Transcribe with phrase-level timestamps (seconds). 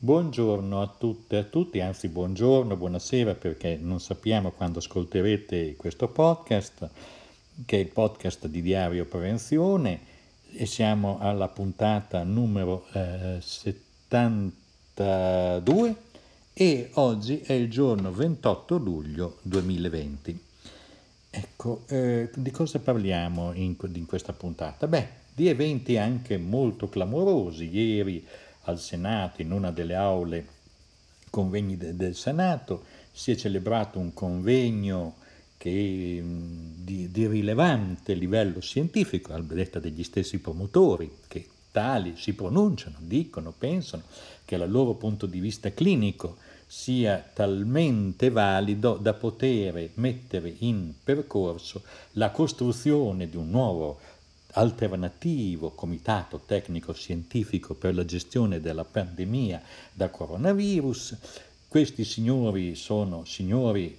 [0.00, 6.06] Buongiorno a tutte e a tutti, anzi buongiorno, buonasera perché non sappiamo quando ascolterete questo
[6.06, 6.88] podcast,
[7.66, 9.98] che è il podcast di Diario Prevenzione
[10.52, 15.94] e siamo alla puntata numero eh, 72
[16.52, 20.44] e oggi è il giorno 28 luglio 2020.
[21.28, 24.86] Ecco, eh, di cosa parliamo in, in questa puntata?
[24.86, 27.68] Beh, di eventi anche molto clamorosi.
[27.68, 28.24] Ieri
[28.68, 30.46] al Senato, in una delle aule
[31.30, 35.16] convegni de, del Senato, si è celebrato un convegno
[35.56, 42.96] che, di, di, rilevante livello scientifico, al detta degli stessi promotori, che tali si pronunciano,
[43.00, 44.04] dicono, pensano
[44.44, 51.82] che dal loro punto di vista clinico sia talmente valido da poter mettere in percorso
[52.12, 53.98] la costruzione di un nuovo
[54.58, 59.62] alternativo comitato tecnico scientifico per la gestione della pandemia
[59.92, 61.16] da coronavirus.
[61.68, 63.96] Questi signori sono signori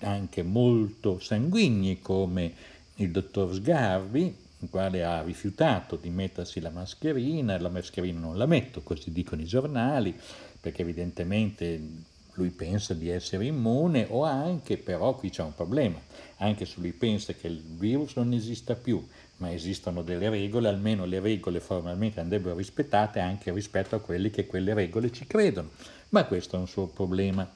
[0.00, 2.54] anche molto sanguigni come
[2.96, 8.46] il dottor Sgarbi, il quale ha rifiutato di mettersi la mascherina, la mascherina non la
[8.46, 10.18] metto, così dicono i giornali,
[10.58, 11.80] perché evidentemente
[12.32, 16.00] lui pensa di essere immune o anche, però qui c'è un problema,
[16.38, 19.04] anche se lui pensa che il virus non esista più,
[19.38, 24.46] ma esistono delle regole, almeno le regole formalmente andrebbero rispettate anche rispetto a quelli che
[24.46, 25.70] quelle regole ci credono,
[26.10, 27.48] ma questo è un suo problema.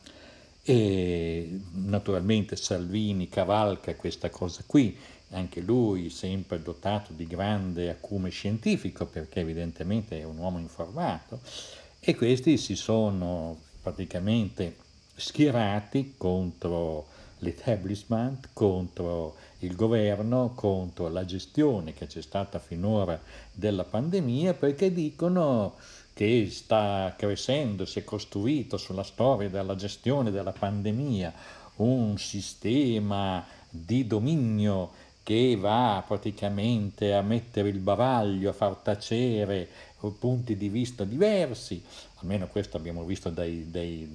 [0.65, 4.97] E naturalmente Salvini cavalca questa cosa qui,
[5.31, 11.41] anche lui sempre dotato di grande acume scientifico perché evidentemente è un uomo informato
[11.99, 14.77] e questi si sono praticamente
[15.17, 17.07] schierati contro
[17.39, 19.35] l'establishment, contro
[19.67, 23.21] il governo, contro la gestione che c'è stata finora
[23.53, 25.75] della pandemia, perché dicono
[26.15, 31.33] che sta crescendo, si è costruito sulla storia della gestione della pandemia
[31.77, 34.91] un sistema di dominio
[35.23, 39.69] che va praticamente a mettere il bavaglio, a far tacere
[40.19, 41.83] punti di vista diversi,
[42.17, 44.09] almeno questo abbiamo visto dai, dai,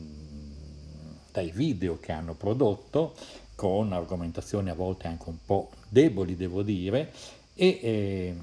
[1.31, 3.16] dai video che hanno prodotto,
[3.57, 7.12] con argomentazioni a volte anche un po' deboli, devo dire,
[7.56, 8.35] e eh,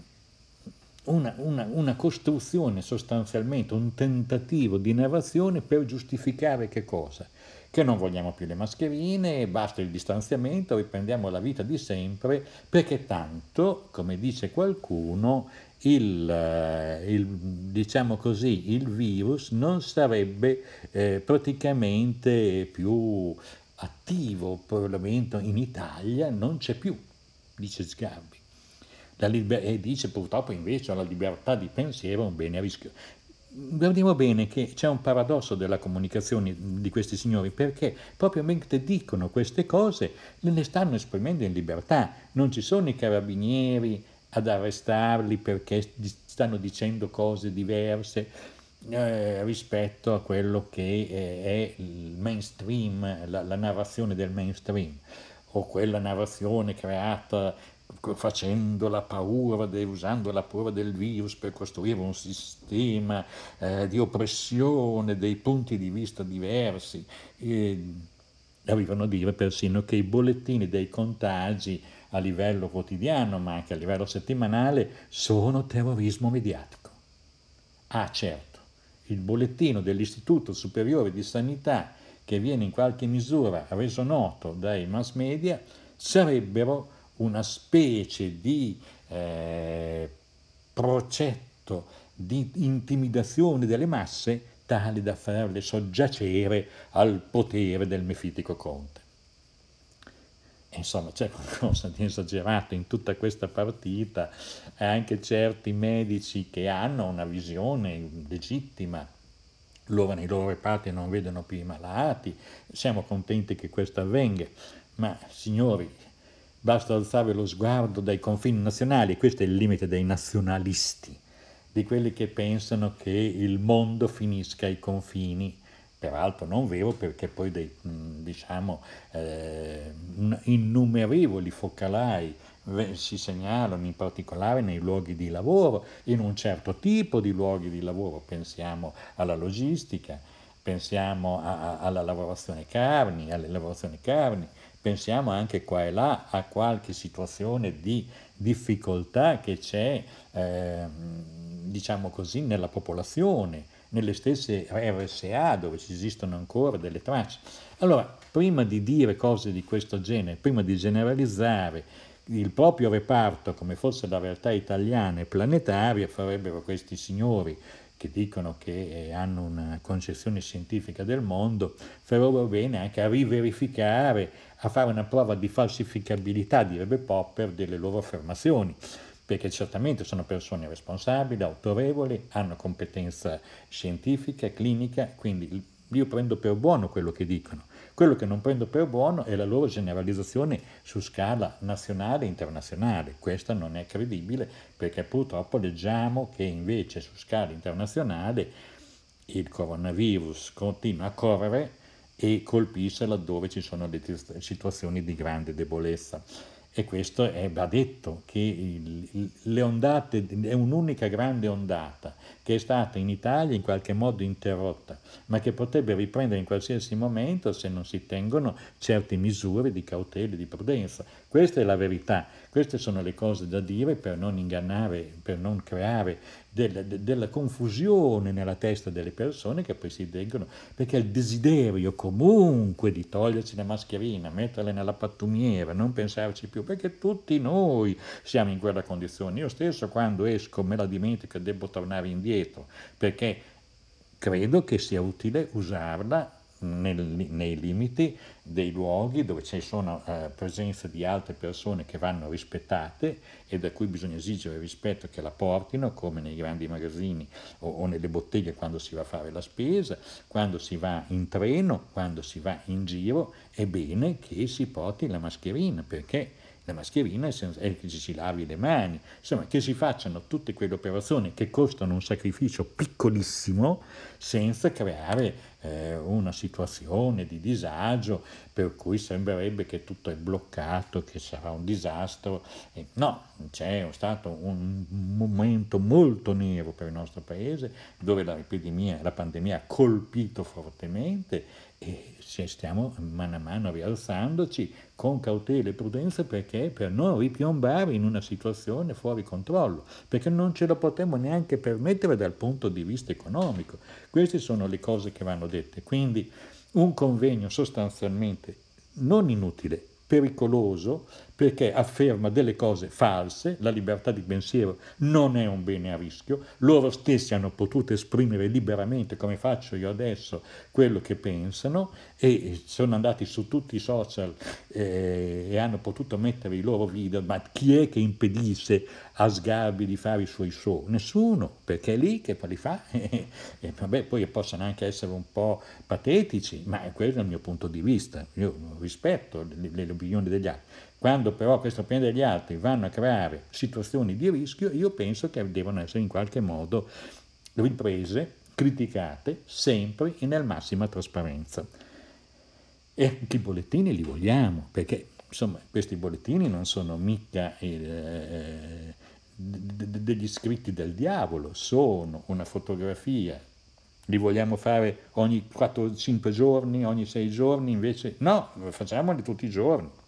[1.05, 7.29] una, una, una, costruzione sostanzialmente, un tentativo di narrazione per giustificare che cosa?
[7.71, 13.07] Che non vogliamo più le mascherine, basta il distanziamento, riprendiamo la vita di sempre, perché
[13.07, 15.49] tanto, come dice qualcuno,
[15.83, 23.37] il, eh, il, diciamo così, il virus non sarebbe eh, praticamente più
[23.77, 26.97] attivo, perlomeno in Italia, non c'è più,
[27.57, 28.39] dice Sgarbi.
[29.17, 32.91] Liber- e dice purtroppo invece la libertà di pensiero è un bene a rischio.
[33.57, 39.29] Guardiamo bene che c'è un paradosso della comunicazione di questi signori perché proprio mentre dicono
[39.29, 45.89] queste cose le stanno esprimendo in libertà, non ci sono i carabinieri ad arrestarli perché
[46.27, 48.29] stanno dicendo cose diverse
[48.89, 54.97] eh, rispetto a quello che è il mainstream, la, la narrazione del mainstream
[55.53, 57.55] o quella narrazione creata
[58.15, 63.25] facendo la paura, de, usando la paura del virus per costruire un sistema
[63.59, 67.05] eh, di oppressione dei punti di vista diversi.
[67.39, 67.85] E
[68.67, 73.77] arrivano a dire persino che i bollettini dei contagi a livello quotidiano, ma anche a
[73.77, 76.91] livello settimanale, sono terrorismo mediatico.
[77.89, 78.54] Ah, certo,
[79.07, 81.93] il bollettino dell'Istituto Superiore di Sanità,
[82.25, 85.61] che viene in qualche misura reso noto dai mass media,
[85.97, 88.79] sarebbero una specie di
[89.09, 90.09] eh,
[90.73, 99.04] procetto di intimidazione delle masse tali da farle soggiacere al potere del mefitico conte.
[100.77, 104.31] Insomma, c'è qualcosa di esagerato in tutta questa partita
[104.77, 109.07] anche certi medici che hanno una visione legittima,
[109.89, 112.37] loro nei loro reparti non vedono più i malati,
[112.73, 114.47] siamo contenti che questo avvenga,
[114.97, 115.89] ma signori,
[116.61, 121.17] basta alzare lo sguardo dai confini nazionali, questo è il limite dei nazionalisti,
[121.71, 125.63] di quelli che pensano che il mondo finisca ai confini
[125.99, 128.83] peraltro non vero perché poi dei, diciamo,
[129.13, 129.93] eh,
[130.43, 132.35] innumerevoli focalai
[132.93, 137.83] si segnalano in particolare nei luoghi di lavoro, in un certo tipo di luoghi di
[137.83, 140.19] lavoro, pensiamo alla logistica,
[140.63, 144.49] pensiamo a, a, alla lavorazione carni, alle lavorazioni carni,
[144.81, 150.03] pensiamo anche qua e là a qualche situazione di difficoltà che c'è,
[150.33, 150.87] eh,
[151.65, 153.65] diciamo così, nella popolazione,
[153.95, 157.39] nelle stesse RSA dove ci esistono ancora delle tracce.
[157.79, 161.85] Allora, prima di dire cose di questo genere, prima di generalizzare
[162.27, 167.57] il proprio reparto come fosse la realtà italiana e planetaria, farebbero questi signori
[167.97, 174.31] che dicono che eh, hanno una concezione scientifica del mondo, farebbero bene anche a riverificare,
[174.57, 178.75] a fare una prova di falsificabilità, direbbe Popper, delle loro affermazioni
[179.25, 186.89] perché certamente sono persone responsabili, autorevoli, hanno competenza scientifica, clinica, quindi io prendo per buono
[186.89, 187.63] quello che dicono.
[187.95, 193.15] Quello che non prendo per buono è la loro generalizzazione su scala nazionale e internazionale.
[193.19, 198.73] Questa non è credibile perché purtroppo leggiamo che invece su scala internazionale
[199.27, 201.83] il coronavirus continua a correre
[202.17, 204.01] e colpisce laddove ci sono le
[204.41, 206.23] situazioni di grande debolezza.
[206.77, 208.83] E questo è, va detto che
[209.43, 214.99] le ondate, è un'unica grande ondata che è stata in Italia in qualche modo interrotta,
[215.27, 220.35] ma che potrebbe riprendere in qualsiasi momento se non si tengono certe misure di cautela
[220.35, 221.05] e di prudenza.
[221.29, 225.65] Questa è la verità, queste sono le cose da dire per non ingannare, per non
[225.65, 226.19] creare
[226.49, 232.93] della, della, confusione nella testa delle persone che poi si leggono, perché il desiderio comunque
[232.93, 238.61] di togliersi la mascherina, metterla nella pattumiera, non pensarci più, perché tutti noi siamo in
[238.61, 239.41] quella condizione.
[239.41, 243.37] Io stesso quando esco me la dimentico e devo tornare indietro, perché
[244.17, 250.91] credo che sia utile usarla nel, nei limiti dei luoghi dove ci sono eh, presenze
[250.91, 255.93] di altre persone che vanno rispettate e da cui bisogna esigere rispetto che la portino,
[255.93, 257.27] come nei grandi magazzini
[257.61, 259.97] o, o nelle botteghe quando si va a fare la spesa,
[260.27, 265.07] quando si va in treno, quando si va in giro, è bene che si porti
[265.07, 269.75] la mascherina perché la mascherina è che ci si lavi le mani, insomma che si
[269.75, 273.83] facciano tutte quelle operazioni che costano un sacrificio piccolissimo
[274.17, 281.19] senza creare eh, una situazione di disagio per cui sembrerebbe che tutto è bloccato, che
[281.19, 282.43] sarà un disastro.
[282.73, 289.11] E no, c'è stato un momento molto nero per il nostro paese dove l'epidemia, la
[289.11, 291.45] pandemia ha colpito fortemente
[291.79, 292.17] e
[292.47, 298.21] stiamo mano a mano rialzandoci con cautela e prudenza perché per non ripiombare in una
[298.21, 303.79] situazione fuori controllo, perché non ce lo potremmo neanche permettere dal punto di vista economico.
[304.11, 305.83] Queste sono le cose che vanno dette.
[305.83, 306.31] Quindi
[306.73, 308.57] un convegno sostanzialmente
[308.95, 311.07] non inutile, pericoloso
[311.37, 316.45] perché afferma delle cose false, la libertà di pensiero non è un bene a rischio,
[316.59, 322.95] loro stessi hanno potuto esprimere liberamente, come faccio io adesso, quello che pensano e sono
[322.95, 324.33] andati su tutti i social
[324.69, 329.87] eh, e hanno potuto mettere i loro video, ma chi è che impedisce a Sgarbi
[329.87, 330.85] di fare i suoi show?
[330.87, 333.27] Nessuno, perché è lì che li fa e,
[333.59, 337.67] e vabbè, poi possono anche essere un po' patetici, ma questo è il mio punto
[337.67, 340.83] di vista, io rispetto le, le opinioni degli altri.
[341.05, 345.51] Quando però queste opinioni degli altri vanno a creare situazioni di rischio, io penso che
[345.51, 346.89] devono essere in qualche modo
[347.57, 351.63] riprese, criticate, sempre e nel massima trasparenza.
[352.95, 358.95] E anche i bollettini li vogliamo, perché insomma questi bollettini non sono mica eh,
[359.37, 363.39] degli scritti del diavolo, sono una fotografia
[364.07, 370.03] li vogliamo fare ogni 4-5 giorni, ogni 6 giorni, invece no, facciamoli tutti i giorni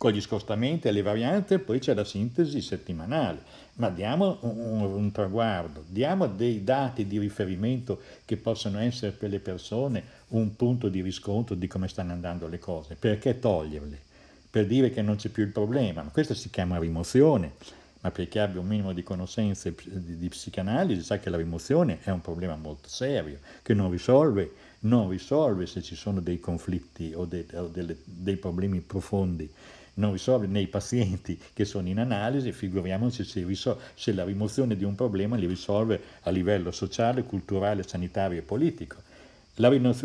[0.00, 3.42] con gli scostamenti e le varianti, poi c'è la sintesi settimanale.
[3.74, 9.40] Ma diamo un, un, traguardo, diamo dei dati di riferimento che possono essere per le
[9.40, 12.94] persone un punto di riscontro di come stanno andando le cose.
[12.94, 14.00] Perché toglierle?
[14.48, 16.02] Per dire che non c'è più il problema.
[16.02, 17.52] Ma questa si chiama rimozione.
[18.00, 21.98] Ma per chi abbia un minimo di conoscenze di, di psicanalisi sa che la rimozione
[22.02, 27.12] è un problema molto serio, che non risolve, non risolve se ci sono dei conflitti
[27.14, 29.52] o, de, o delle, dei problemi profondi
[30.00, 34.82] non risolve nei pazienti che sono in analisi, figuriamoci se, risol- se la rimozione di
[34.82, 38.96] un problema li risolve a livello sociale, culturale, sanitario e politico.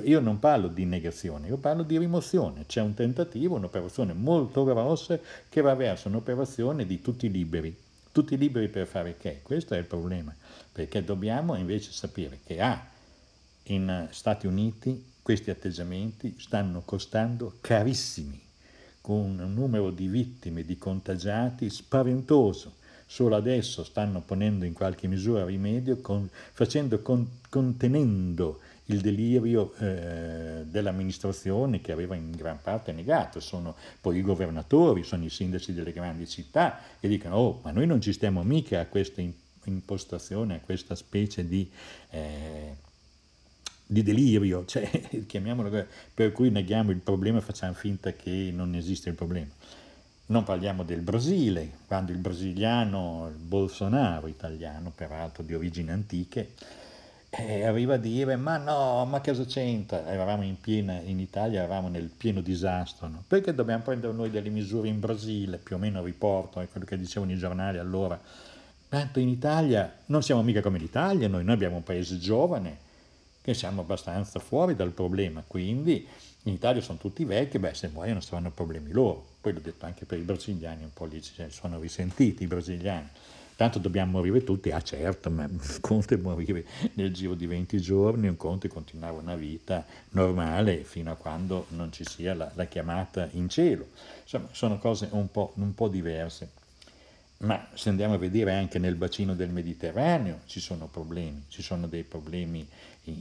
[0.03, 2.65] io non parlo di negazione, io parlo di rimozione.
[2.67, 5.17] C'è un tentativo, un'operazione molto grossa
[5.49, 7.75] che va verso un'operazione di tutti liberi.
[8.11, 9.39] Tutti liberi per fare che?
[9.41, 10.33] Questo è il problema,
[10.71, 12.87] perché dobbiamo invece sapere che A, ah,
[13.63, 18.44] in Stati Uniti questi atteggiamenti stanno costando carissimi
[19.05, 22.73] con un numero di vittime, di contagiati spaventoso.
[23.05, 30.63] Solo adesso stanno ponendo in qualche misura rimedio, con, facendo, con, contenendo il delirio eh,
[30.65, 33.39] dell'amministrazione che aveva in gran parte negato.
[33.39, 37.85] Sono poi i governatori, sono i sindaci delle grandi città che dicono, oh, ma noi
[37.85, 39.33] non ci stiamo mica a queste
[39.65, 41.69] impostazione, a questa specie di,
[42.09, 42.75] eh,
[43.85, 44.89] di delirio, cioè,
[45.27, 49.51] chiamiamolo, per cui neghiamo il problema e facciamo finta che non esiste il problema.
[50.27, 56.53] Non parliamo del Brasile, quando il brasiliano, il Bolsonaro, italiano peraltro di origini antiche,
[57.37, 60.07] eh, arriva a dire ma no, ma cosa c'entra?
[60.07, 63.23] Eravamo in piena, in Italia eravamo nel pieno disastro, no?
[63.27, 66.97] perché dobbiamo prendere noi delle misure in Brasile, più o meno riporto è quello che
[66.97, 68.19] dicevano i giornali allora,
[68.87, 72.77] tanto in Italia non siamo mica come l'Italia, noi, noi abbiamo un paese giovane,
[73.45, 76.03] che siamo abbastanza fuori dal problema, quindi
[76.45, 80.05] in Italia sono tutti vecchi, beh se muoiono saranno problemi loro, poi l'ho detto anche
[80.05, 83.07] per i brasiliani, un po' lì sono risentiti i brasiliani,
[83.55, 85.47] tanto dobbiamo morire tutti, ah certo, ma
[85.79, 91.15] Conte morire nel giro di 20 giorni, un Conte continuare una vita normale fino a
[91.15, 93.89] quando non ci sia la, la chiamata in cielo,
[94.23, 96.63] insomma sono cose un po', un po' diverse.
[97.37, 101.85] Ma se andiamo a vedere anche nel bacino del Mediterraneo ci sono problemi, ci sono
[101.85, 102.65] dei problemi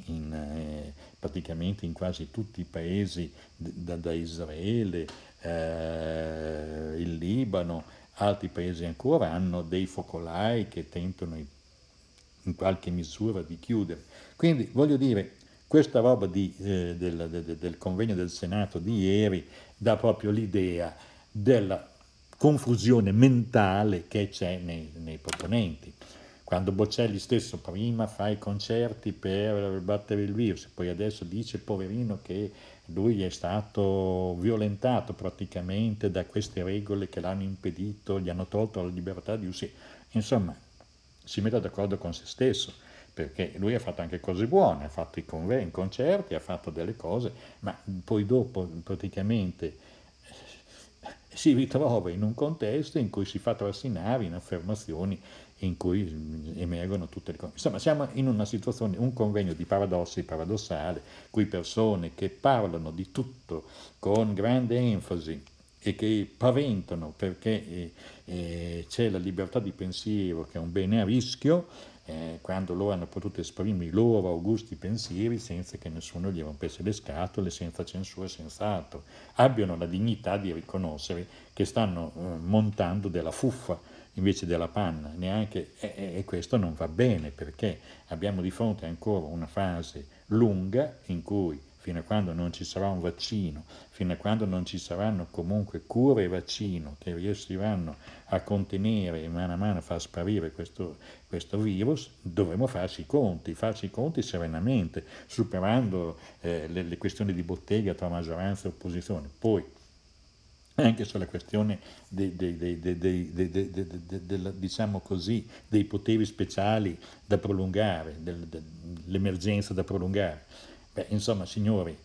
[0.06, 5.06] in, eh, praticamente in quasi tutti i paesi da, da Israele,
[5.40, 13.58] eh, il Libano, altri paesi ancora hanno dei focolai che tentano in qualche misura di
[13.58, 14.04] chiudere.
[14.36, 15.32] Quindi voglio dire,
[15.66, 20.94] questa roba di, eh, del, del, del convegno del Senato di ieri dà proprio l'idea
[21.30, 21.90] della
[22.36, 25.93] confusione mentale che c'è nei, nei proponenti
[26.54, 32.20] quando Bocelli stesso prima fa i concerti per battere il virus, poi adesso dice poverino
[32.22, 32.52] che
[32.86, 38.88] lui è stato violentato praticamente da queste regole che l'hanno impedito, gli hanno tolto la
[38.88, 39.72] libertà di uscire.
[40.12, 40.54] Insomma,
[41.24, 42.72] si mette d'accordo con se stesso,
[43.12, 47.32] perché lui ha fatto anche cose buone, ha fatto i concerti, ha fatto delle cose,
[47.60, 49.76] ma poi dopo praticamente
[51.34, 55.20] si ritrova in un contesto in cui si fa trascinare in affermazioni
[55.58, 57.52] in cui emergono tutte le cose.
[57.54, 63.10] Insomma, siamo in una situazione, un convegno di paradossi paradossale, cui persone che parlano di
[63.10, 63.64] tutto
[63.98, 65.42] con grande enfasi
[65.86, 67.92] e che paventano perché eh,
[68.24, 71.66] eh, c'è la libertà di pensiero che è un bene a rischio,
[72.06, 76.82] eh, quando loro hanno potuto esprimere i loro augusti pensieri senza che nessuno gli rompesse
[76.82, 83.08] le scatole, senza censura, senza altro, abbiano la dignità di riconoscere che stanno eh, montando
[83.08, 83.78] della fuffa
[84.14, 89.26] invece della panna, neanche, e, e, questo non va bene perché abbiamo di fronte ancora
[89.26, 94.16] una fase lunga in cui fino a quando non ci sarà un vaccino, fino a
[94.16, 97.96] quando non ci saranno comunque cure e vaccino che riusciranno
[98.28, 100.96] a contenere e mano a mano far sparire questo,
[101.28, 107.34] questo virus, dovremo farci i conti, farci i conti serenamente, superando eh, le, le questioni
[107.34, 109.28] di bottega tra maggioranza e opposizione.
[109.38, 109.62] Poi,
[110.76, 111.78] anche sulla questione
[112.08, 112.34] dei,
[114.58, 115.00] diciamo
[115.88, 120.44] poteri speciali da prolungare, dell'emergenza da prolungare.
[120.92, 121.96] Beh, insomma, signori,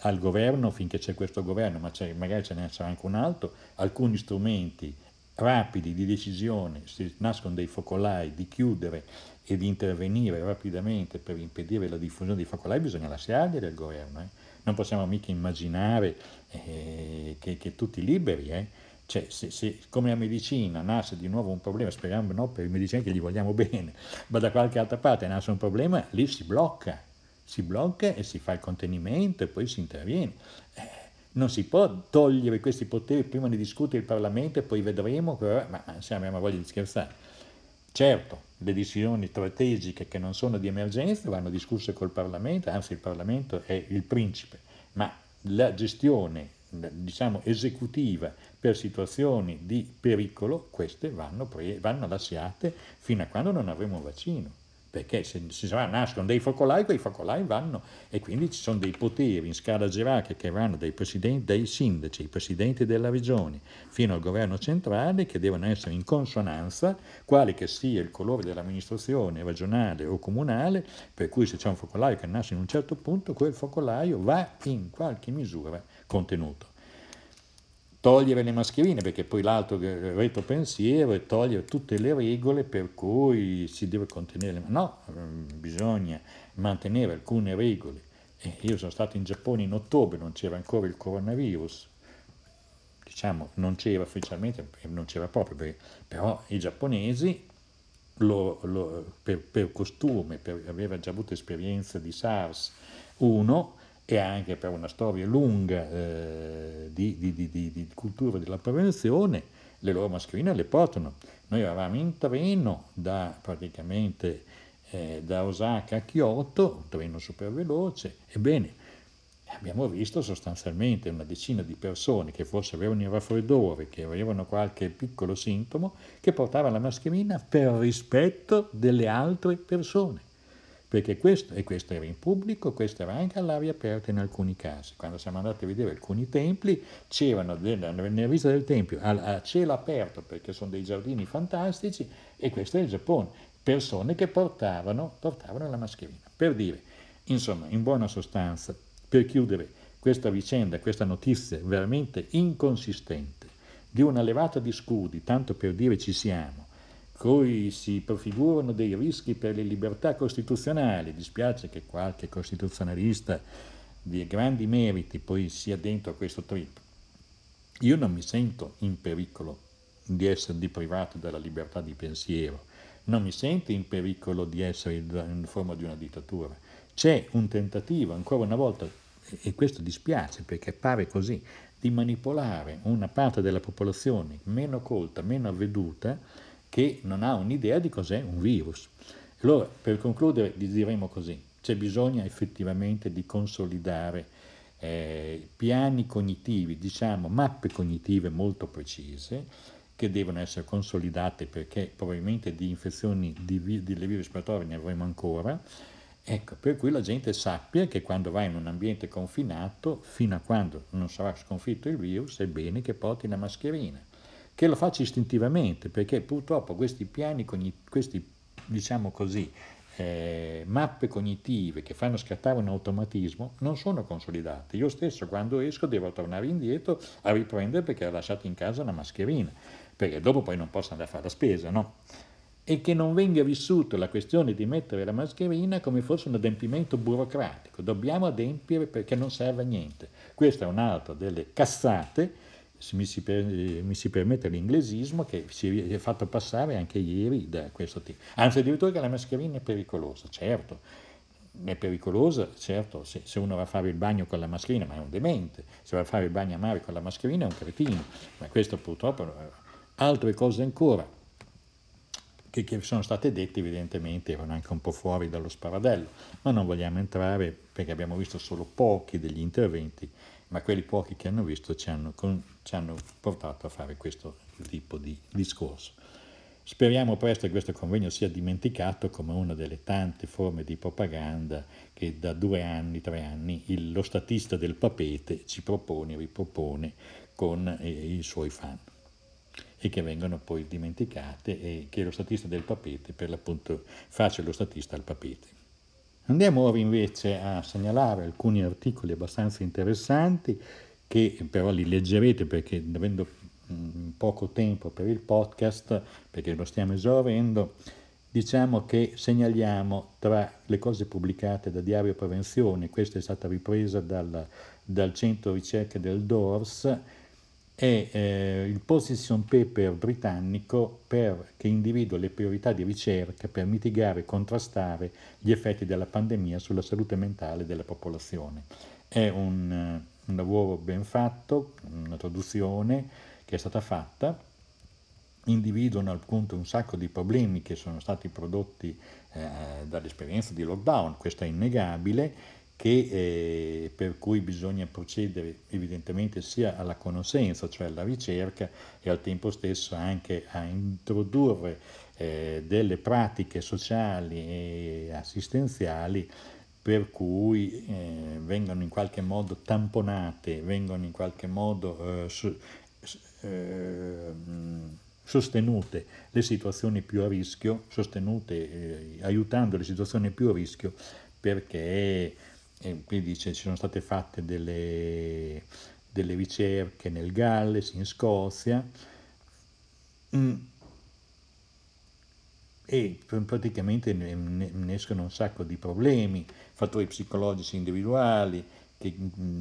[0.00, 4.16] al governo, finché c'è questo governo, ma magari ce ne sarà anche un altro, alcuni
[4.16, 4.94] strumenti
[5.36, 9.04] rapidi di decisione, se nascono dei focolai, di chiudere
[9.44, 14.20] e di intervenire rapidamente per impedire la diffusione dei focolai, bisogna lasciarli del governo.
[14.20, 14.45] Eh?
[14.66, 16.16] Non possiamo mica immaginare
[16.50, 18.66] eh, che, che, tutti liberi, eh?
[19.06, 22.68] cioè, se, se, come la medicina nasce di nuovo un problema, speriamo no, per i
[22.68, 23.94] medicinali che gli vogliamo bene,
[24.28, 27.00] ma da qualche altra parte nasce un problema, lì si blocca,
[27.44, 30.32] si blocca e si fa il contenimento e poi si interviene.
[30.74, 35.38] Eh, non si può togliere questi poteri prima di discutere il Parlamento e poi vedremo,
[35.40, 37.25] ma se abbiamo voglia di scherzare.
[37.96, 42.98] Certo, le decisioni strategiche che non sono di emergenza vanno discusse col Parlamento, anzi il
[42.98, 44.58] Parlamento è il principe,
[44.92, 45.10] ma
[45.44, 51.48] la gestione diciamo, esecutiva per situazioni di pericolo, queste vanno,
[51.80, 54.50] vanno lasciate fino a quando non avremo un vaccino
[54.96, 59.46] perché se, se nascono dei focolai, quei focolai vanno e quindi ci sono dei poteri
[59.46, 60.94] in scala gerarchica che vanno dai,
[61.44, 66.96] dai sindaci, ai presidenti della regione, fino al governo centrale, che devono essere in consonanza,
[67.26, 72.16] quale che sia il colore dell'amministrazione regionale o comunale, per cui se c'è un focolaio
[72.16, 76.75] che nasce in un certo punto, quel focolaio va in qualche misura contenuto
[78.06, 83.88] togliere le mascherine, perché poi l'altro retropensiero è togliere tutte le regole per cui si
[83.88, 84.62] deve contenere.
[84.64, 86.20] No, mm, bisogna
[86.54, 88.00] mantenere alcune regole.
[88.60, 91.88] Io sono stato in Giappone in ottobre, non c'era ancora il coronavirus,
[93.02, 95.74] diciamo non c'era ufficialmente, non c'era proprio,
[96.06, 97.44] però i giapponesi
[98.18, 102.72] lo, lo, per, per, costume, per aver già avuto esperienza di SARS
[103.16, 103.75] 1,
[104.06, 109.42] e anche per una storia lunga eh, di, di, di, di, cultura della prevenzione,
[109.80, 111.14] le loro mascherine le portano.
[111.48, 114.44] Noi eravamo in treno da praticamente
[114.90, 118.84] eh, da Osaka a Kyoto, un treno super veloce, ebbene
[119.50, 124.88] abbiamo visto sostanzialmente una decina di persone che forse avevano il raffreddore, che avevano qualche
[124.88, 130.25] piccolo sintomo, che portavano la mascherina per rispetto delle altre persone.
[130.88, 134.92] Perché questo, e questo era in pubblico, questo era anche all'aria aperta in alcuni casi.
[134.96, 140.22] Quando siamo andati a vedere alcuni templi, c'erano nella vista del tempio a, cielo aperto,
[140.22, 143.28] perché sono dei giardini fantastici, e questo è il Giappone,
[143.62, 146.18] persone che portavano, portavano la mascherina.
[146.36, 146.80] Per dire,
[147.24, 148.72] insomma, in buona sostanza,
[149.08, 153.48] per chiudere questa vicenda, questa notizia veramente inconsistente
[153.90, 156.65] di una levata di scudi, tanto per dire ci siamo,
[157.16, 163.40] cui si prefigurano dei rischi per le libertà costituzionali, dispiace che qualche costituzionalista
[164.02, 166.78] di grandi meriti poi sia dentro a questo trip.
[167.80, 169.58] Io non mi sento in pericolo
[170.04, 172.64] di essere privato della libertà di pensiero,
[173.04, 176.56] non mi sento in pericolo di essere in forma di una dittatura.
[176.94, 178.88] C'è un tentativo, ancora una volta,
[179.42, 181.42] e questo dispiace perché pare così,
[181.78, 186.18] di manipolare una parte della popolazione meno colta, meno avveduta,
[186.76, 188.86] che non ha un'idea di cos'è un virus.
[189.40, 194.26] Allora, per concludere, diremo così, c'è bisogno effettivamente di consolidare
[194.80, 199.46] eh, piani cognitivi, diciamo mappe cognitive molto precise,
[199.96, 205.58] che devono essere consolidate perché probabilmente di infezioni di, vi- di respiratorie ne avremo ancora,
[206.28, 210.40] Ecco, per cui la gente sappia che quando va in un ambiente confinato, fino a
[210.40, 214.02] quando non sarà sconfitto il virus, è bene che porti la mascherina.
[214.56, 218.26] Che lo faccia istintivamente, perché purtroppo questi piani, questi,
[218.64, 219.52] diciamo così,
[219.96, 224.78] eh, mappe cognitive che fanno scattare un automatismo non sono consolidate.
[224.78, 228.92] Io stesso quando esco devo tornare indietro a riprendere perché ho lasciato in casa una
[228.92, 229.52] mascherina,
[229.94, 231.96] perché dopo poi non posso andare a fare la spesa, no?
[232.68, 236.96] e che non venga vissuto la questione di mettere la mascherina come fosse un adempimento
[236.96, 237.82] burocratico.
[237.82, 240.08] Dobbiamo adempiere perché non serve a niente.
[240.34, 242.45] Questa è un'altra delle cazzate, se
[242.92, 247.70] mi si, per, mi si permette l'inglesismo, che si è fatto passare anche ieri da
[247.70, 248.18] questo tipo.
[248.36, 250.80] Anzi, addirittura che la mascherina è pericolosa, certo.
[251.64, 254.96] È pericolosa, certo, se, se, uno va a fare il bagno con la mascherina, ma
[254.96, 257.48] è un demente, se va a fare il bagno a mare con la mascherina è
[257.48, 258.02] un cretino,
[258.38, 259.32] ma questo purtroppo,
[259.94, 261.06] altre cose ancora,
[262.50, 266.08] che, che sono state dette evidentemente erano anche un po' fuori dallo sparadello,
[266.42, 270.08] ma non vogliamo entrare perché abbiamo visto solo pochi degli interventi,
[270.48, 274.38] ma quelli pochi che hanno visto ci hanno, con, ci hanno portato a fare questo
[274.68, 275.92] tipo di discorso.
[276.62, 282.18] Speriamo presto che questo convegno sia dimenticato come una delle tante forme di propaganda che
[282.18, 286.92] da due anni, tre anni, il, lo statista del papete ci propone, ripropone
[287.36, 288.78] con eh, i suoi fan
[289.78, 294.52] e che vengono poi dimenticate e che lo statista del papete per l'appunto faccia lo
[294.52, 295.55] statista al papete.
[296.28, 300.60] Andiamo ora invece a segnalare alcuni articoli abbastanza interessanti
[301.06, 303.24] che però li leggerete perché avendo
[303.72, 307.74] mm, poco tempo per il podcast, perché lo stiamo esaurendo,
[308.28, 314.44] diciamo che segnaliamo tra le cose pubblicate da Diario Prevenzione, questa è stata ripresa dal,
[314.84, 316.98] dal centro ricerche del DORS,
[317.76, 324.20] è eh, il position paper britannico per, che individua le priorità di ricerca per mitigare
[324.20, 328.62] e contrastare gli effetti della pandemia sulla salute mentale della popolazione.
[329.06, 333.08] È un, uh, un lavoro ben fatto, una traduzione
[333.44, 334.42] che è stata fatta,
[335.44, 338.98] individuano appunto un sacco di problemi che sono stati prodotti
[339.32, 339.48] eh,
[339.84, 346.94] dall'esperienza di lockdown, questo è innegabile, che, eh, per cui bisogna procedere evidentemente sia alla
[346.94, 348.68] conoscenza, cioè alla ricerca,
[349.00, 351.80] e al tempo stesso anche a introdurre
[352.16, 356.28] eh, delle pratiche sociali e assistenziali
[356.86, 362.56] per cui eh, vengono in qualche modo tamponate, vengono in qualche modo eh, su,
[363.40, 364.30] eh,
[365.24, 370.92] sostenute le situazioni più a rischio, sostenute eh, aiutando le situazioni più a rischio
[371.40, 372.34] perché
[372.80, 375.62] e qui dice ci sono state fatte delle,
[376.10, 378.84] delle ricerche nel Galles, in Scozia,
[380.36, 380.54] mm.
[382.84, 388.64] e praticamente ne, ne, escono un sacco di problemi, fattori psicologici individuali,
[388.98, 389.14] che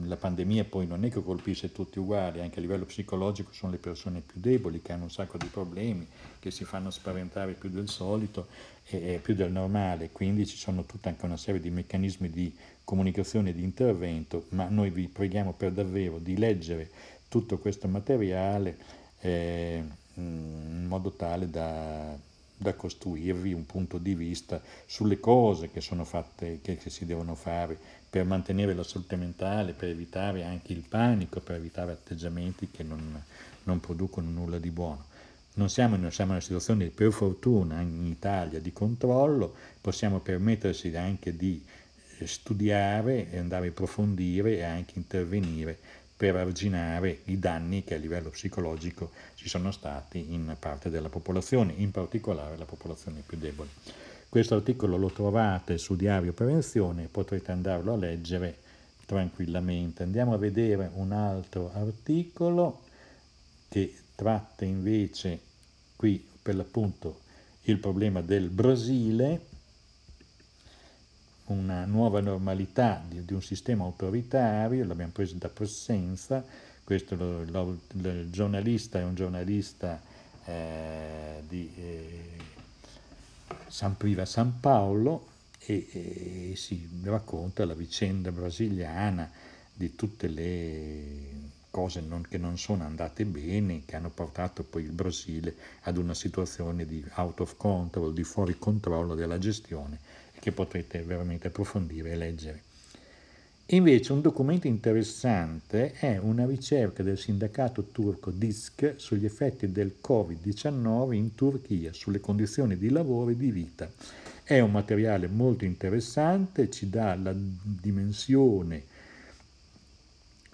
[0.03, 3.77] la pandemia poi non è che colpisce tutti uguali, anche a livello psicologico sono le
[3.77, 6.07] persone più deboli che hanno un sacco di problemi,
[6.39, 8.47] che si fanno spaventare più del solito
[8.85, 13.49] e più del normale, quindi ci sono tutta anche una serie di meccanismi di comunicazione
[13.49, 16.89] e di intervento, ma noi vi preghiamo per davvero di leggere
[17.27, 18.77] tutto questo materiale,
[19.19, 22.15] eh, in modo tale da,
[22.55, 27.35] da, costruirvi un punto di vista sulle cose che sono fatte, che, che si devono
[27.35, 27.77] fare
[28.15, 33.21] per mantenere la salute mentale, per evitare anche il panico, per evitare atteggiamenti che non,
[33.63, 35.04] non producono nulla di buono.
[35.56, 40.95] Non siamo, non siamo in una situazione, per fortuna, in Italia di controllo, possiamo permettersi
[40.95, 41.62] anche di
[42.19, 45.78] eh, studiare e andare a approfondire e anche intervenire
[46.15, 51.73] per arginare i danni che a livello psicologico ci sono stati in parte della popolazione,
[51.75, 54.14] in particolare la popolazione più debole.
[54.35, 58.57] Questo articolo lo trovate su Diario Prevenzione, potrete andarlo a leggere
[59.05, 60.03] tranquillamente.
[60.03, 62.81] Andiamo a vedere un altro articolo
[63.69, 65.39] che tratta invece
[65.95, 67.21] qui per l'appunto
[67.61, 69.45] il problema del Brasile,
[71.45, 76.43] una nuova normalità di, di un sistema autoritario, l'abbiamo preso da presenza,
[76.83, 80.01] questo lo, lo, il giornalista è un giornalista
[80.43, 82.53] eh, di eh,
[83.67, 85.27] San Priva San Paolo
[85.60, 89.29] e, e si racconta la vicenda brasiliana
[89.73, 94.91] di tutte le cose non, che non sono andate bene, che hanno portato poi il
[94.91, 99.99] Brasile ad una situazione di out of control, di fuori controllo della gestione,
[100.39, 102.63] che potrete veramente approfondire e leggere.
[103.69, 111.13] Invece un documento interessante è una ricerca del sindacato turco DISC sugli effetti del Covid-19
[111.13, 113.89] in Turchia, sulle condizioni di lavoro e di vita.
[114.43, 118.84] È un materiale molto interessante, ci dà la dimensione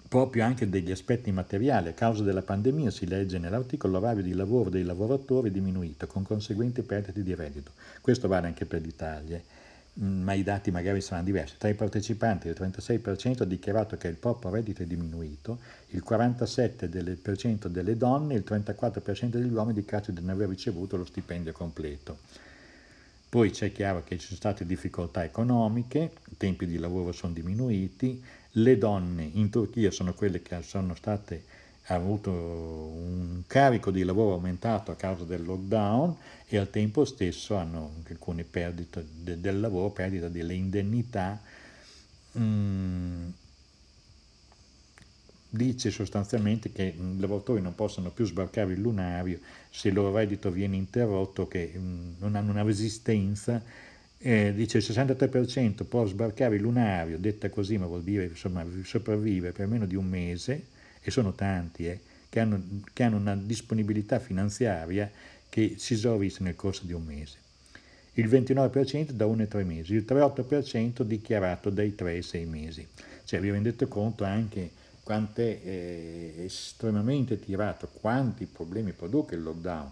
[0.08, 1.88] proprio anche degli aspetti materiali.
[1.88, 6.22] A causa della pandemia, si legge nell'articolo, l'orario di lavoro dei lavoratori è diminuito, con
[6.22, 7.72] conseguenti perdite di reddito.
[8.00, 9.38] Questo vale anche per l'Italia,
[9.94, 11.56] ma i dati magari saranno diversi.
[11.58, 17.66] Tra i partecipanti il 36% ha dichiarato che il proprio reddito è diminuito, il 47%
[17.66, 22.18] delle donne e il 34% degli uomini dichiarato di non aver ricevuto lo stipendio completo.
[23.28, 28.22] Poi c'è chiaro che ci sono state difficoltà economiche, i tempi di lavoro sono diminuiti,
[28.56, 31.44] le donne in Turchia sono quelle che sono state
[31.86, 36.16] hanno avuto un carico di lavoro aumentato a causa del lockdown
[36.46, 41.40] e al tempo stesso hanno alcune perdite de, del lavoro, perdita delle indennità.
[42.38, 43.28] Mm,
[45.48, 50.50] dice sostanzialmente che i lavoratori non possono più sbarcare il lunario se il loro reddito
[50.50, 53.62] viene interrotto, che mm, non hanno una resistenza
[54.24, 59.52] eh, dice il 63% può sbarcare il lunario, detta così, ma vuol dire insomma, sopravvivere
[59.52, 60.66] per meno di un mese,
[61.02, 62.62] e sono tanti, eh, che, hanno,
[62.92, 65.10] che, hanno, una disponibilità finanziaria
[65.48, 67.38] che si esaurisce nel corso di un mese.
[68.14, 72.86] Il 29% da 1 ai 3 mesi, il 38% dichiarato dai 3 ai 6 mesi.
[73.24, 74.70] Cioè vi rendete conto anche
[75.02, 79.90] quanto è eh, estremamente tirato, quanti problemi produce il lockdown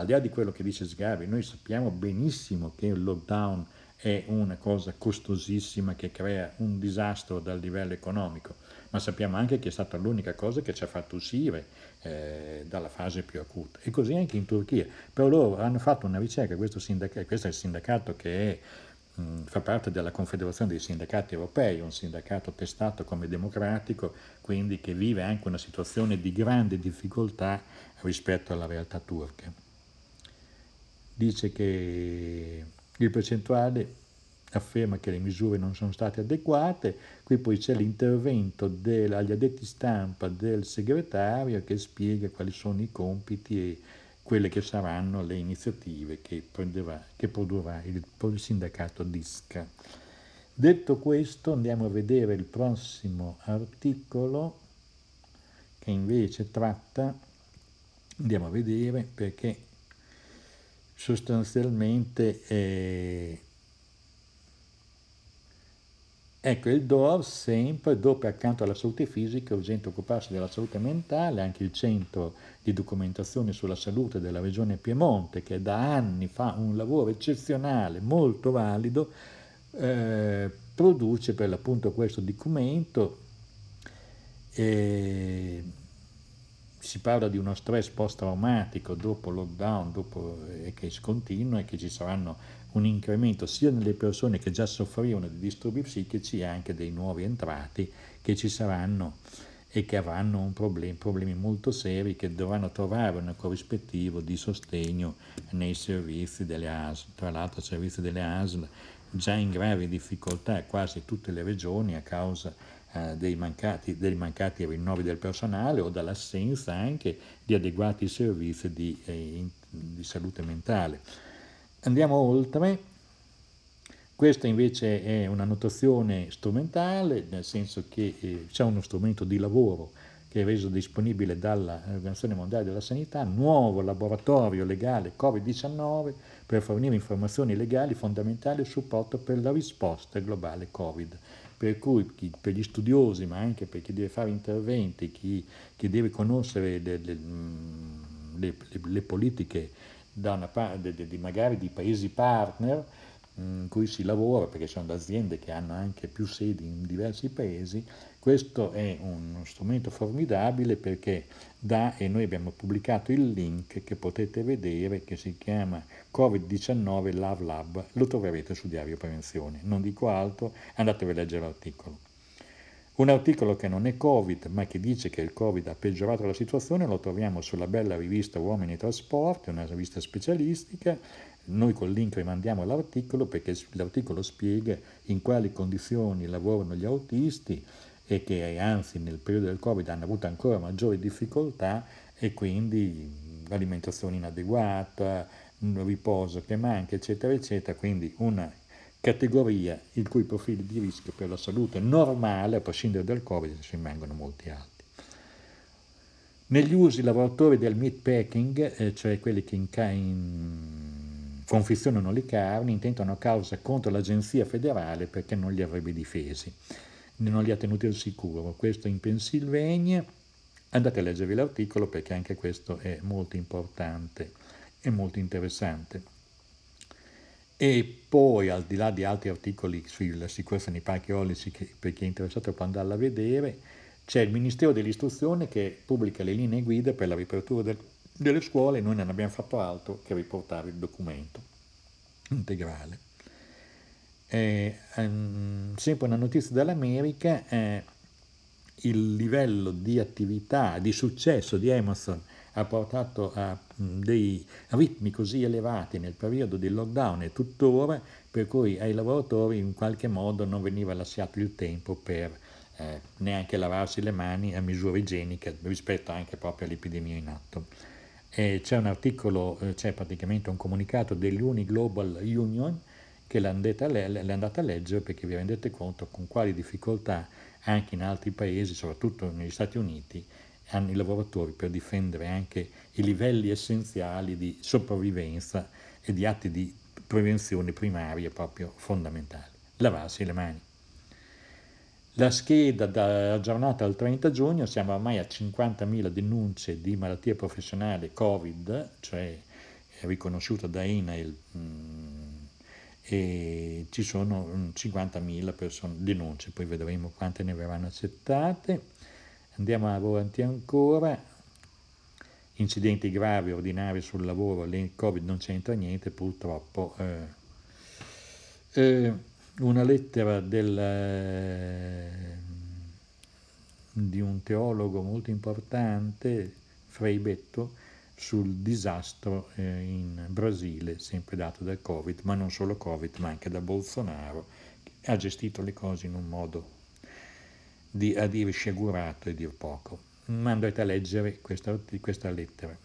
[0.00, 4.24] al di là di quello che dice Sgavi, noi sappiamo benissimo che il lockdown è
[4.28, 8.54] una cosa costosissima che crea un disastro dal livello economico,
[8.90, 11.66] ma sappiamo anche che è stata l'unica cosa che ci ha fatto uscire
[12.02, 13.78] eh, dalla fase più acuta.
[13.82, 14.86] E così anche in Turchia.
[15.12, 18.58] Però loro hanno fatto una ricerca, questo, sindacato, questo è il sindacato che è,
[19.20, 24.94] mh, fa parte della Confederazione dei Sindacati Europei, un sindacato testato come democratico, quindi che
[24.94, 27.60] vive anche una situazione di grande difficoltà
[28.00, 29.68] rispetto alla realtà turca
[31.20, 32.64] dice che
[32.96, 33.94] il percentuale
[34.58, 39.64] afferma che le misure non sono state adeguate, qui poi c'è l'intervento del, agli addetti
[39.64, 43.80] stampa del segretario che spiega quali sono i compiti e
[44.22, 49.66] quelle che saranno le iniziative che, prenderà, che produrrà il, il sindacato DISCA.
[50.52, 54.58] Detto questo andiamo a vedere il prossimo articolo
[55.78, 57.16] che invece tratta,
[58.18, 59.56] andiamo a vedere perché
[60.94, 63.40] sostanzialmente eh,
[66.40, 71.62] ecco il DOR sempre dopo accanto alla salute fisica urgente occuparsi della salute mentale anche
[71.62, 77.10] il centro di documentazione sulla salute della regione Piemonte che da anni fa un lavoro
[77.10, 79.10] eccezionale molto valido
[79.72, 83.18] eh, produce per l'appunto questo documento
[84.52, 85.62] eh,
[86.80, 91.90] si parla di uno stress post-traumatico dopo lockdown, dopo, eh, che continua e che ci
[91.90, 92.36] saranno
[92.72, 97.24] un incremento sia nelle persone che già soffrivano di disturbi psichici e anche dei nuovi
[97.24, 97.90] entrati
[98.22, 99.16] che ci saranno
[99.72, 105.16] e che avranno problem- problemi molto seri che dovranno trovare un corrispettivo di sostegno
[105.50, 107.06] nei servizi delle ASL.
[107.14, 108.68] Tra l'altro servizi delle ASL
[109.10, 112.52] già in gravi difficoltà quasi tutte le regioni a causa
[112.92, 119.00] eh, dei, mancati, dei, mancati, rinnovi del personale o dall'assenza anche di adeguati servizi di,
[119.04, 121.28] eh, di salute mentale.
[121.84, 122.78] Andiamo oltre.
[124.14, 129.90] Questa invece è una notazione strumentale, nel senso che eh, c'è uno strumento di lavoro
[130.28, 136.12] che è reso disponibile dall'Organizzazione Mondiale della Sanità, nuovo laboratorio legale Covid-19
[136.44, 141.16] per fornire informazioni legali fondamentali e supporto per la risposta globale Covid.
[141.56, 142.04] Per cui
[142.38, 145.42] per gli studiosi, ma anche per chi deve fare interventi, chi,
[145.76, 147.18] chi deve conoscere le, le,
[148.36, 149.70] le, le politiche
[150.12, 152.84] di, magari di paesi partner,
[153.36, 157.84] in cui si lavora, perché sono aziende che hanno anche più sedi in diversi paesi,
[158.18, 161.24] questo è uno strumento formidabile perché
[161.58, 165.82] dà, e noi abbiamo pubblicato il link che potete vedere, che si chiama
[166.14, 169.60] Covid-19 Love Lab, lo troverete su Diario Prevenzione.
[169.62, 172.09] Non dico altro, andatevi a leggere l'articolo.
[173.00, 176.34] Un articolo che non è Covid, ma che dice che il Covid ha peggiorato la
[176.34, 180.98] situazione, lo troviamo sulla bella rivista Uomini Trasporti, una rivista specialistica.
[181.46, 187.64] Noi col link rimandiamo l'articolo perché l'articolo spiega in quali condizioni lavorano gli autisti,
[188.06, 191.86] e che anzi nel periodo del Covid hanno avuto ancora maggiori difficoltà
[192.18, 193.10] e quindi
[193.48, 195.26] alimentazione inadeguata,
[195.60, 198.52] un riposo che manca, eccetera, eccetera, quindi una
[199.00, 204.14] categoria il cui profili di rischio per la salute normale, a prescindere dal Covid, rimangono
[204.14, 204.68] molti alti.
[206.48, 213.16] Negli usi lavoratori del meatpacking, eh, cioè quelli che in, in, confezionano le carni, intentano
[213.16, 216.52] causa contro l'agenzia federale perché non li avrebbe difesi
[217.28, 218.54] non li ha tenuti al sicuro.
[218.56, 220.04] Questo in Pennsylvania.
[220.70, 224.32] Andate a leggervi l'articolo perché anche questo è molto importante
[224.80, 226.00] e molto interessante.
[227.62, 231.92] E poi, al di là di altri articoli sulla sicurezza nei parchi eolici, che per
[231.92, 233.58] chi è interessato può andarla a vedere,
[234.06, 237.76] c'è il Ministero dell'Istruzione che pubblica le linee guida per la riapertura del,
[238.16, 241.42] delle scuole e noi non abbiamo fatto altro che riportare il documento
[242.30, 242.98] integrale.
[244.28, 247.84] Eh, ehm, sempre una notizia dall'America, eh,
[248.76, 252.22] il livello di attività, di successo di Amazon
[252.54, 258.78] ha portato a dei ritmi così elevati nel periodo del lockdown e tuttora, per cui
[258.78, 262.30] ai lavoratori in qualche modo non veniva lasciato il tempo per
[262.76, 267.66] eh, neanche lavarsi le mani a misura igienica rispetto anche proprio all'epidemia in atto.
[268.28, 272.78] E c'è un articolo, eh, c'è praticamente un comunicato dell'Uni Global Union
[273.26, 277.28] che l'andate andate a leggere perché vi rendete conto con quali difficoltà
[277.64, 280.24] anche in altri paesi, soprattutto negli Stati Uniti,
[280.70, 285.68] hanno i lavoratori per difendere anche i livelli essenziali di sopravvivenza
[286.00, 286.74] e di atti di
[287.06, 289.50] prevenzione primaria proprio fondamentali.
[289.76, 290.60] Lavarsi le mani.
[292.14, 298.12] La scheda dalla giornata al 30 giugno, siamo ormai a 50.000 denunce di malattia professionale
[298.12, 299.38] Covid, cioè
[300.00, 301.36] riconosciuta da INAIL
[303.02, 308.80] e ci sono 50.000 persone, denunce, poi vedremo quante ne verranno accettate.
[309.60, 311.22] Andiamo avanti ancora.
[312.54, 316.94] Incidenti gravi, ordinari sul lavoro, il Covid non c'entra niente, purtroppo.
[316.96, 317.26] Eh,
[318.72, 319.12] eh,
[319.58, 322.10] una lettera del, eh,
[323.92, 326.50] di un teologo molto importante,
[326.86, 327.74] Frei Betto,
[328.16, 333.50] sul disastro eh, in Brasile, sempre dato dal Covid, ma non solo Covid, ma anche
[333.50, 334.46] da Bolsonaro,
[334.82, 336.78] che ha gestito le cose in un modo
[337.90, 339.98] di, a dire sciagurato e dir poco.
[340.26, 342.76] Ma andate a leggere questa, questa lettera.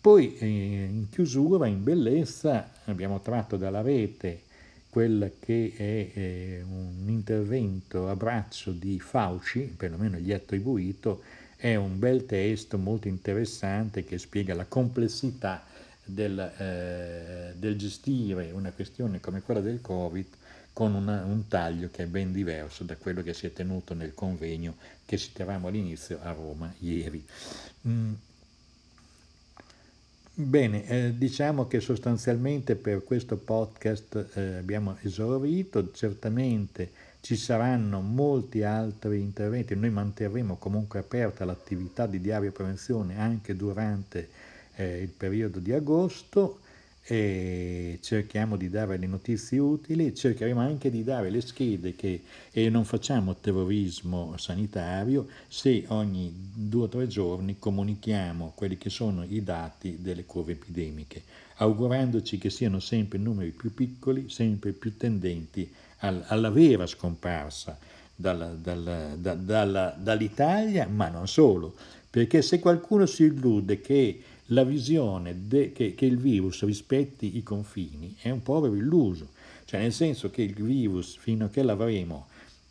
[0.00, 4.42] Poi eh, in chiusura, in bellezza, abbiamo tratto dalla rete
[4.88, 11.22] quel che è eh, un intervento a braccio di Fauci, perlomeno gli è attribuito,
[11.56, 15.64] è un bel testo molto interessante che spiega la complessità
[16.04, 20.26] del, eh, del gestire una questione come quella del Covid
[20.78, 24.14] con una, un taglio che è ben diverso da quello che si è tenuto nel
[24.14, 27.26] convegno che citavamo all'inizio a Roma ieri.
[27.88, 28.12] Mm.
[30.34, 38.62] Bene, eh, diciamo che sostanzialmente per questo podcast eh, abbiamo esaurito, certamente ci saranno molti
[38.62, 44.28] altri interventi, noi manterremo comunque aperta l'attività di diario prevenzione anche durante
[44.76, 46.60] eh, il periodo di agosto
[47.10, 52.68] e cerchiamo di dare le notizie utili, cercheremo anche di dare le schede che e
[52.68, 59.42] non facciamo terrorismo sanitario se ogni due o tre giorni comunichiamo quelli che sono i
[59.42, 61.22] dati delle curve epidemiche,
[61.56, 67.78] augurandoci che siano sempre numeri più piccoli, sempre più tendenti al, alla vera scomparsa
[68.14, 71.74] dalla, dalla, da, dalla, dall'Italia, ma non solo,
[72.10, 77.42] perché se qualcuno si illude che la visione de, che, che, il virus rispetti i
[77.42, 79.28] confini è un povero illuso,
[79.64, 82.28] cioè nel senso che il virus fino a che l'avremo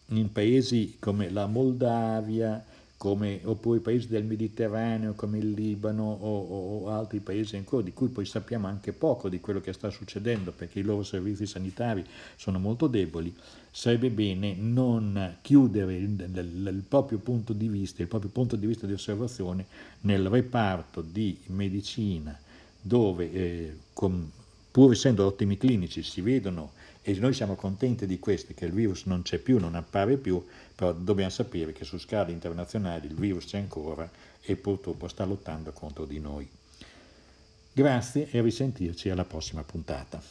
[0.08, 2.64] in paesi come la Moldavia,
[2.98, 7.94] come, oppure i paesi del Mediterraneo come il Libano o, o, altri paesi ancora di
[7.94, 12.04] cui poi sappiamo anche poco di quello che sta succedendo perché i loro servizi sanitari
[12.36, 13.34] sono molto deboli,
[13.70, 18.66] sarebbe bene non chiudere il, il, il proprio punto di vista, il proprio punto di
[18.66, 19.66] vista di osservazione
[20.02, 22.38] nel reparto di medicina
[22.82, 24.32] dove eh, con,
[24.72, 29.06] pur essendo ottimi clinici si vedono e noi siamo contenti di questo, che il virus
[29.06, 30.44] non c'è più, non appare più,
[30.78, 34.08] però dobbiamo sapere che su scala internazionale il virus c'è ancora
[34.40, 36.48] e purtroppo sta lottando contro di noi.
[37.74, 40.22] Grazie e risentirci alla prossima puntata.